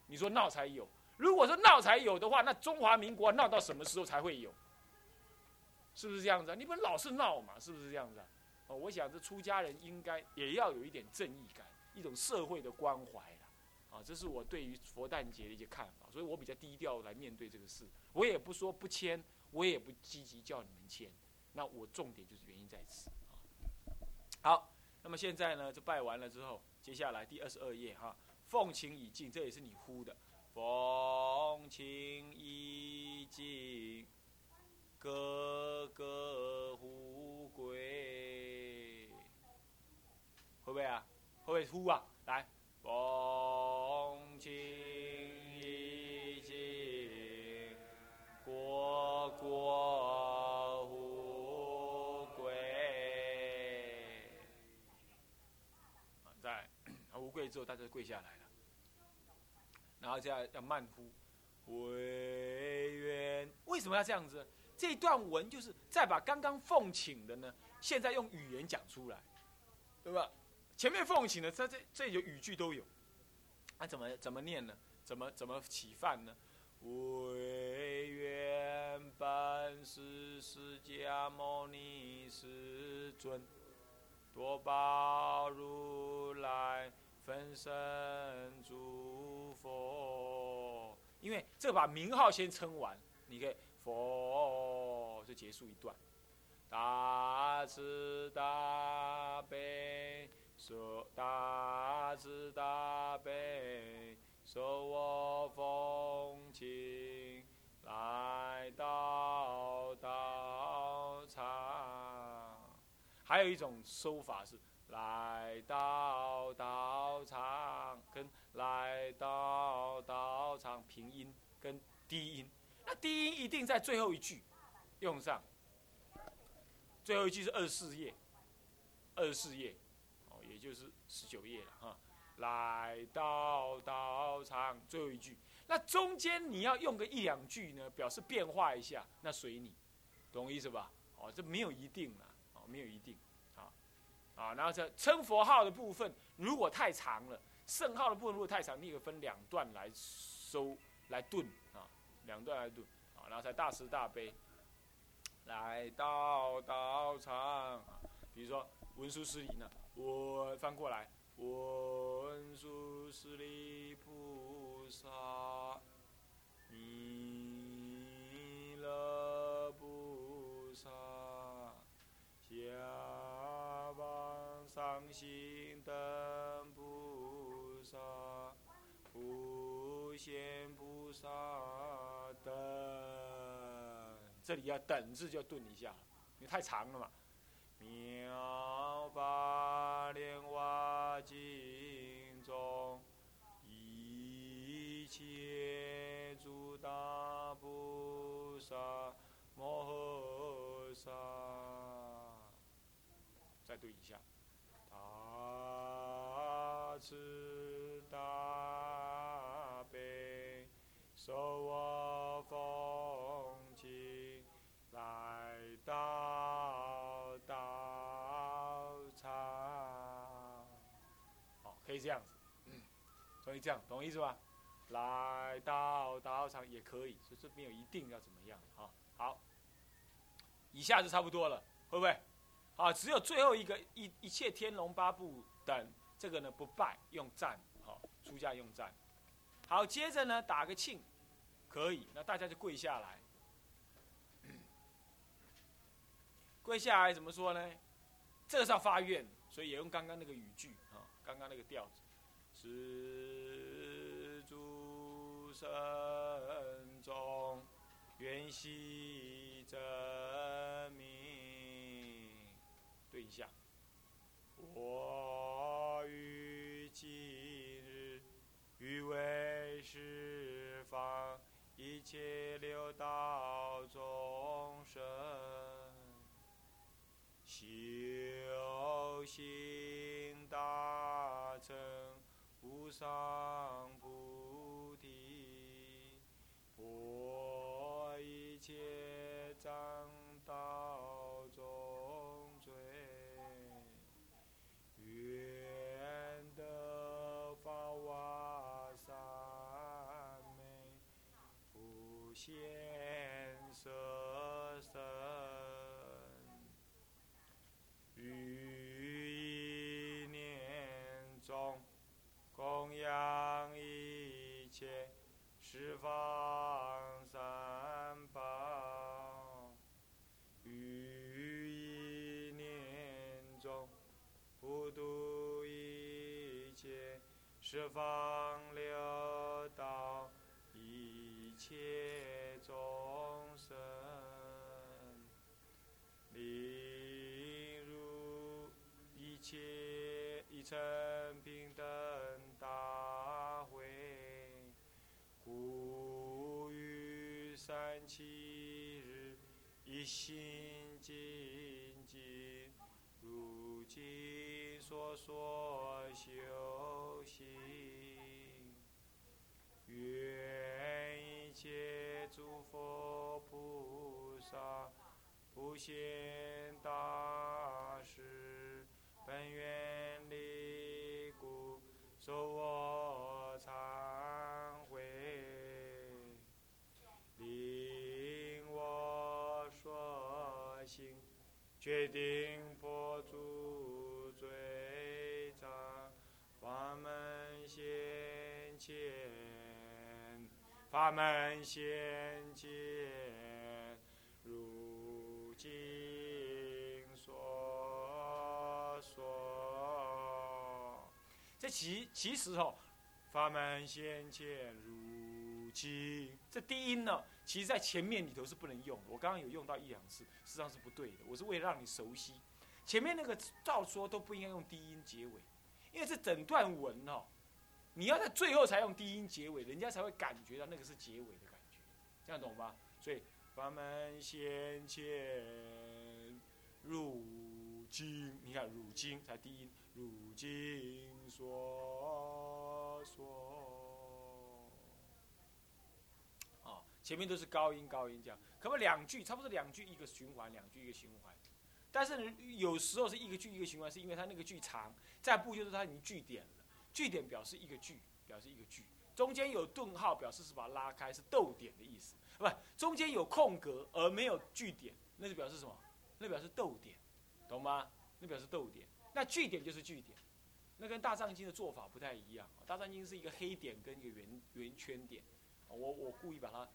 [0.07, 0.85] 你说闹才有。
[1.15, 4.53] 如果说闹才有的话，那中华民国闹到什么时候才会有？
[5.95, 6.53] 是不是这样子？
[6.55, 8.25] 你不能老是闹嘛，是不是这样子啊？
[8.67, 11.65] 哦，我想这出家人应该也要有一点正义感，
[11.95, 13.97] 一种社会的关怀了。
[13.97, 17.85] 啊，这是我对于佛诞节的一些看法，所以我比较低调来面对这个事。
[18.13, 21.11] 我也不说不签，我也不积极叫你们签。
[21.53, 23.35] 那我重点就是原因在此啊。
[24.41, 24.71] 好，
[25.03, 28.15] 那么现在呢，就拜完了之后，接下来第二十二页哈，
[28.47, 30.15] 奉请已尽，这也是你呼的。
[30.53, 33.18] 风情已
[57.69, 58.49] 大家跪下来了，
[59.99, 61.11] 然后这样要慢呼，
[61.67, 63.47] 唯愿。
[63.65, 64.43] 为什么要这样子？
[64.75, 69.21] 这段文就是再把刚刚奉请的呢，现在用语言讲出来，
[70.03, 70.31] 对吧？
[70.75, 72.83] 前面奉请的，这这这有语句都有，
[73.77, 74.75] 那怎么怎么念呢？
[75.05, 76.35] 怎么怎么起范呢？
[76.81, 83.45] 唯愿本师释迦牟尼世尊，
[84.33, 86.91] 多宝如来
[87.29, 87.71] 分身
[88.63, 90.97] 诸佛。
[91.21, 95.95] 因为这把名号先称完，你可以佛就结束一段。
[96.67, 104.17] 大慈大悲，说大慈大悲。
[104.43, 107.45] 说我风情
[107.83, 112.59] 来到道场，
[113.23, 117.08] 还有一种说法是来到道
[118.53, 122.49] 来到道场平音跟低音，
[122.85, 124.41] 那低音一定在最后一句
[124.99, 125.41] 用上，
[127.03, 128.13] 最后一句是二十四页，
[129.15, 129.75] 二十四页，
[130.29, 131.97] 哦，也就是十九页了哈。
[132.37, 139.73] 来到道场，最后一句，那中间你要用个一两句呢，表示变化一下，那随你，
[140.31, 140.89] 懂我意思吧？
[141.17, 143.17] 哦，这没有一定啦，哦，没有一定，
[143.55, 143.69] 啊，
[144.35, 150.75] 啊，然后这称佛号的部分，如果太长了，圣号的部分如果太长，你可分两段来收
[151.09, 151.85] 来顿啊，
[152.25, 152.83] 两段来顿
[153.15, 154.33] 啊，然后才大慈大悲，
[155.45, 157.85] 来到道场啊，
[158.33, 161.07] 比如说文殊师利呢，我翻过来。
[161.37, 165.79] 文殊师利菩萨，
[166.69, 170.89] 弥勒菩萨，
[172.49, 176.58] 下方三星灯
[177.89, 177.97] 萨，
[179.03, 181.27] 普贤菩萨
[182.43, 182.53] 等。
[184.43, 185.95] 这里要“等”字就顿一下，
[186.37, 187.09] 因为太长了嘛。
[187.79, 193.01] 妙法莲华经中，
[193.65, 199.15] 一切诸大菩萨
[199.55, 201.09] 摩诃萨，
[203.65, 204.19] 再对一下，
[204.91, 207.15] 大慈
[211.29, 212.57] 受我奉
[213.75, 214.43] 请
[214.93, 214.99] 来
[215.85, 220.65] 到道场。
[221.85, 222.19] 可以这样
[222.65, 222.71] 子，
[223.43, 224.35] 所以这样懂我意思吧？
[224.87, 228.89] 来到道场也可以，所以这边有一定要怎么样啊？
[229.15, 229.37] 好，
[230.71, 232.19] 以下就差不多了，会不会？
[232.75, 238.91] 啊，只有最后一个一一切天龙八部等这个呢不拜用赞，好，出家用赞。
[239.67, 240.99] 好，接着呢打个庆，
[241.69, 243.19] 可以，那大家就跪下来，
[246.63, 247.71] 跪下来怎么说呢？
[248.47, 251.05] 这个是要发愿，所以也用刚刚那个语句啊。
[251.23, 252.01] 刚刚那个调子，
[252.55, 255.69] 是诸神
[257.03, 257.63] 中
[258.17, 259.79] 愿悉真
[260.93, 262.49] 名，
[263.11, 263.47] 对一下。
[264.73, 267.07] 我于今
[267.85, 268.19] 日
[268.79, 271.39] 欲为十方
[271.81, 275.01] 一切六道众生
[277.45, 277.63] 修
[279.23, 281.57] 行大。
[282.61, 284.38] 无上菩
[302.49, 303.89] 现色
[304.81, 304.99] 身，
[308.15, 308.23] 于
[310.23, 311.79] 一念中。
[312.55, 315.07] 供养一切
[315.61, 319.71] 十方三宝，
[320.65, 323.87] 于一念中
[324.59, 327.21] 普度一切
[327.61, 330.29] 十方六道
[330.73, 332.28] 一切
[339.49, 340.77] 一切一尘
[341.43, 341.83] 平等。
[347.55, 349.37] 三七日，
[349.85, 351.13] 一心精
[352.07, 352.73] 进，
[353.21, 357.45] 如今所说修行，
[359.85, 364.89] 愿一切诸佛菩萨
[365.53, 365.93] 普贤
[366.81, 368.48] 大士，
[381.89, 382.21] 决定
[382.79, 384.47] 破诸罪
[385.59, 385.67] 障，
[386.61, 387.81] 法门现
[388.77, 388.93] 前，
[390.91, 392.69] 法门现前，
[394.43, 395.67] 如今
[397.15, 399.17] 所说。
[401.57, 402.75] 这其其实哦，
[403.31, 404.98] 法门现前，如
[405.79, 408.99] 今这低音呢，其实在前面里头是不能用。
[409.07, 411.19] 我刚刚有用到一两次，实际上是不对的。
[411.25, 412.33] 我是为了让你熟悉，
[412.85, 415.31] 前面那个照说都不应该用低音结尾，
[415.93, 417.23] 因为这整段文哦，
[417.93, 421.77] 你要在最后才用低音结尾，人家才会感觉到那个是结尾的感觉，
[422.25, 422.75] 这样懂吧？
[422.99, 423.21] 所以
[423.55, 425.01] 法门先前，
[426.83, 427.23] 如
[427.89, 433.25] 今你看如今才低音，如今说说。
[436.63, 441.35] 哦，前面都是高音高音这样，可不两句，差不多两句一个循环，两句一个循环。
[441.91, 448.85] 但是有时候是一个句一个循环，是因为它那个句长，再不就是它已经句点了，句点表示一个句，表示一个句，
[449.15, 452.47] 中间有顿号表示是把它拉开，是逗点的意思，不，
[452.77, 455.75] 中间有空格而没有句点，那就表示什么？
[456.19, 456.95] 那表示逗点，
[457.47, 457.89] 懂吗？
[458.19, 458.85] 那表示逗点，
[459.15, 460.15] 那句点就是句点，
[460.77, 465.23] 那跟大藏经的做法不太一样，大藏经是一个黑点跟一个圆圆圈点，
[465.69, 466.69] 我我故意把它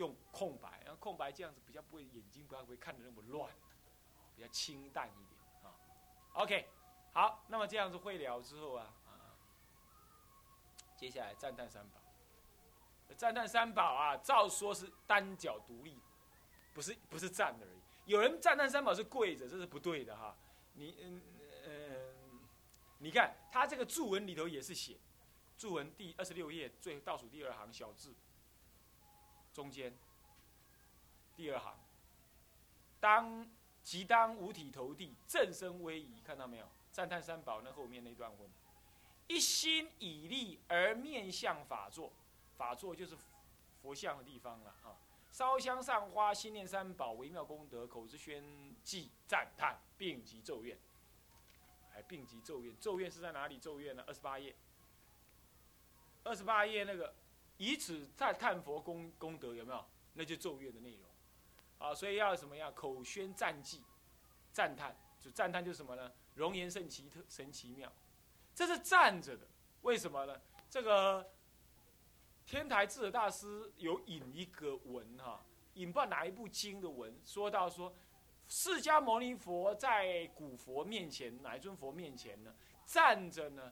[0.00, 3.52] 用空白，然后空白这样子比较不会眼睛不要会看得那么乱。
[4.34, 5.68] 比较清淡一点啊
[6.32, 6.66] ，OK，
[7.12, 9.36] 好，那么这样子会了之后啊，啊，
[10.96, 12.00] 接下来赞叹三宝，
[13.14, 16.00] 赞叹三宝啊，照说是单脚独立，
[16.72, 17.80] 不是不是站而已。
[18.06, 20.34] 有人赞叹三宝是跪着，这是不对的哈。
[20.72, 21.22] 你嗯
[21.66, 22.40] 嗯，
[22.98, 24.96] 你看他这个注文里头也是写，
[25.58, 28.14] 注文第二十六页最倒数第二行小字，
[29.60, 29.92] 中间
[31.36, 31.78] 第二行，
[32.98, 33.46] 当。
[33.82, 36.68] 即当五体投地，正身威仪，看到没有？
[36.92, 38.48] 赞叹三宝那后面那段文，
[39.26, 42.12] 一心以立而面向法座，
[42.58, 43.16] 法座就是
[43.80, 44.94] 佛像的地方了啊！
[45.32, 48.44] 烧香上花，心念三宝，微妙功德，口之宣
[48.84, 50.78] 记赞叹，并及咒怨。
[51.94, 53.58] 哎并及咒怨，咒怨是在哪里？
[53.58, 54.04] 咒怨呢？
[54.06, 54.54] 二十八页，
[56.22, 57.14] 二十八页那个
[57.60, 59.84] 以此赞叹佛功功德有没有？
[60.14, 61.06] 那就咒怨的内容。
[61.76, 62.74] 啊，所以要什么样？
[62.74, 63.82] 口宣赞记，
[64.50, 66.10] 赞叹，就赞叹就是什么呢？
[66.34, 67.92] 容颜甚奇特，神奇妙，
[68.54, 69.46] 这是站着的。
[69.82, 70.40] 为什么呢？
[70.70, 71.30] 这个
[72.46, 75.44] 天台智者大师有引一个文哈，
[75.74, 77.94] 引不知道哪一部经的文，说到说，
[78.48, 82.54] 释迦牟尼佛在古佛面前，哪一尊佛面前呢？
[82.86, 83.70] 站着呢？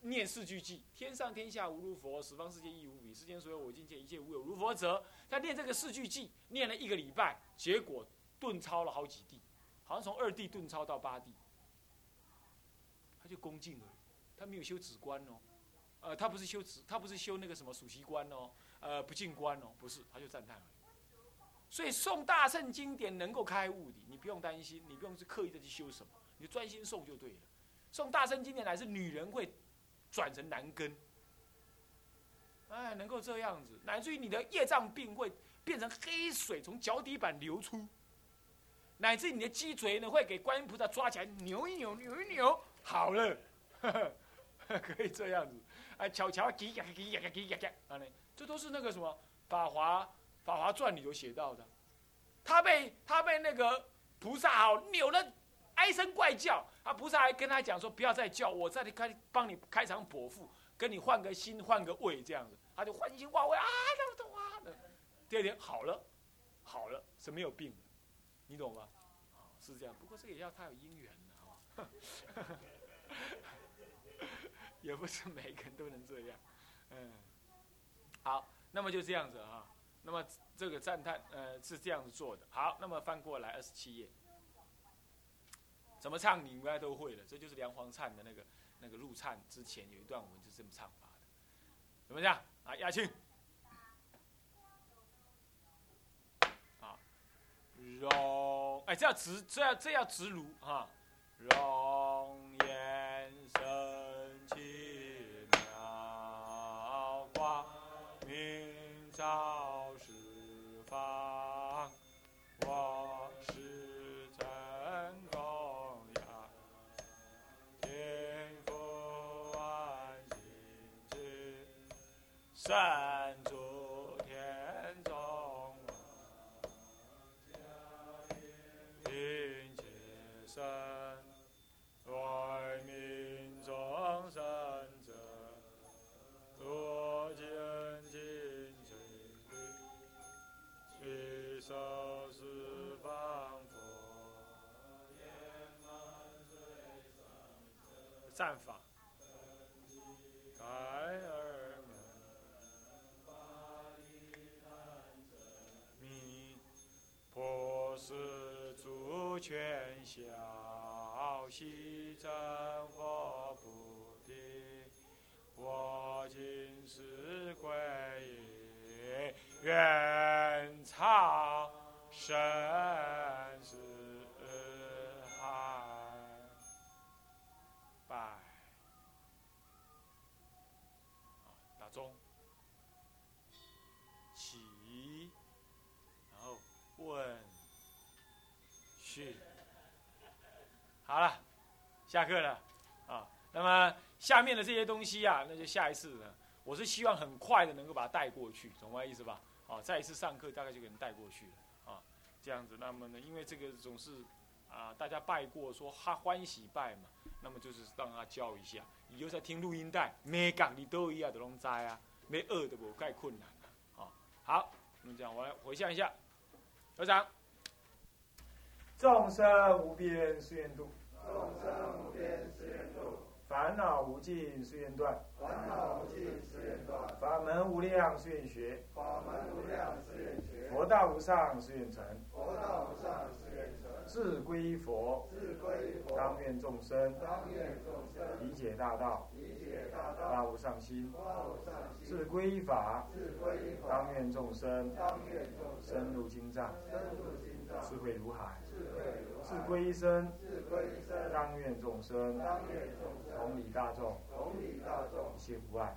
[0.00, 3.12] 念四句偈：天上天下无如佛，十方世界亦无比。
[3.12, 5.04] 世间所有我境界，一切无有如佛者。
[5.28, 8.06] 他念这个四句偈，念了一个礼拜，结果
[8.38, 9.40] 顿超了好几地，
[9.84, 11.32] 好像从二地顿超到八地。
[13.20, 13.86] 他就恭敬了，
[14.36, 15.40] 他没有修止观哦，
[16.00, 20.62] 呃，他不是修止，他不是修那个什么数息观哦，呃，不净观哦，不是，他就赞叹了。
[21.68, 27.36] 所以诵大圣经典能够开悟的，你不用担心，你不用去刻意的去修什么，你专心诵就对了。
[27.92, 29.52] 诵大圣经典乃是女人会。
[30.16, 30.96] 转成男根，
[32.70, 35.30] 哎，能够这样子，乃至于你的业障病会
[35.62, 37.86] 变成黑水从脚底板流出，
[38.96, 43.36] 乃至你的脊椎呢会给观音菩萨抓起来扭一扭，扭一扭，好了，
[44.66, 45.54] 可以这样子，
[45.98, 48.00] 哎，巧巧给呀给呀给呀叽，啊，
[48.34, 49.10] 这都是那个什么
[49.50, 50.10] 《法华
[50.44, 51.62] 法华传》里头写到的，
[52.42, 53.86] 他被他被那个
[54.18, 55.30] 菩萨好扭了。
[55.76, 56.92] 唉声怪叫，啊！
[56.92, 63.64] 菩萨还跟他讲说：“不要再叫，我这里开帮你开场剖腹，跟你换个心，换个胃，这样子。”他就换心换胃啊，
[63.96, 64.60] 那么多啊！
[65.28, 66.02] 第二天好了，
[66.62, 67.76] 好了，是没有病的，
[68.48, 68.88] 你懂吗？
[69.60, 69.94] 是这样。
[70.00, 71.12] 不过这也要他有因缘
[71.76, 71.88] 的啊，
[74.80, 76.38] 也不是每个人都能这样。
[76.90, 77.12] 嗯，
[78.22, 79.66] 好，那么就这样子啊。
[80.02, 80.24] 那么
[80.56, 82.46] 这个赞叹，呃，是这样子做的。
[82.48, 84.08] 好，那么翻过来二十七页。
[86.06, 88.46] 怎么唱你应该都会了，这就是梁皇灿的那个
[88.78, 91.14] 那个入唱之前有一段我们就这么唱法的，
[92.06, 92.40] 怎么样？
[92.62, 93.10] 啊，亚庆，
[96.78, 96.96] 啊，
[97.98, 100.88] 容，哎，这要直，这要这要直如啊，
[101.38, 107.66] 容颜深奇妙，光
[108.28, 110.12] 明照十
[110.86, 111.90] 方。
[112.64, 113.85] 我是
[122.66, 122.74] 圣
[123.44, 124.34] 主天
[125.04, 125.78] 中王，
[129.04, 129.12] 并
[129.76, 129.84] 且
[130.48, 130.58] 生
[132.06, 132.10] 为
[132.84, 132.92] 民
[133.64, 133.72] 众
[134.32, 134.42] 生
[135.06, 135.12] 者，
[136.58, 137.46] 多见
[138.10, 138.18] 尽
[138.82, 138.90] 罪
[140.98, 141.72] 去受
[142.32, 143.78] 十方佛，
[148.34, 148.80] 战法，
[150.58, 151.55] 开尔
[159.46, 162.28] 主权小悉真
[162.88, 164.34] 佛菩提，
[165.54, 167.70] 我今是归
[168.24, 169.32] 依，
[169.62, 171.70] 愿超
[172.10, 172.34] 生
[173.62, 173.78] 死
[175.38, 175.38] 海。
[178.08, 178.16] 拜。
[181.44, 182.12] 好，打钟。
[184.34, 185.30] 起，
[186.34, 186.58] 然后
[186.98, 187.45] 问，
[189.16, 189.34] 去。
[191.06, 191.40] 好了，
[192.06, 192.60] 下课了
[193.06, 193.26] 啊。
[193.50, 196.34] 那么下面的这些东西啊，那就下一次呢。
[196.64, 199.40] 我是希望很快的能够把它带过去，懂我意思吧？
[199.68, 202.02] 啊，再一次上课大概就给人带过去了啊。
[202.42, 204.22] 这样子，那么呢，因为这个总是
[204.70, 207.08] 啊，大家拜过说哈欢喜拜嘛，
[207.40, 208.82] 那么就是让他教一下。
[209.08, 211.98] 你就在听录音带，每讲你都一样的拢在啊，
[212.28, 214.12] 没饿的不太困难了啊。
[214.44, 216.12] 好，那么这样我来回向一下，
[216.98, 217.26] 合掌。
[218.98, 220.88] 众生无边誓愿度，
[221.22, 221.70] 众生
[222.00, 237.14] 无边誓愿度，烦恼无尽誓愿断，烦恼无尽誓愿断，法门无量誓愿学，法门无量誓愿学，佛道无上誓愿成，佛道无上誓愿成，志归佛，志归佛，当愿众生。
[237.20, 238.24] 当愿众生。
[238.40, 244.94] 理解大道，理解大发道，无上心；发无上心，志归法，志归法，当愿众生。
[244.94, 245.94] 当愿众生。
[245.94, 252.38] 深入经藏，深入心藏，智慧如海；智慧如志海，归一生，智归生，当愿众生。
[252.38, 253.36] 当愿众生。
[253.36, 255.32] 同理大众，同理大众。
[255.36, 255.96] 一，切无碍。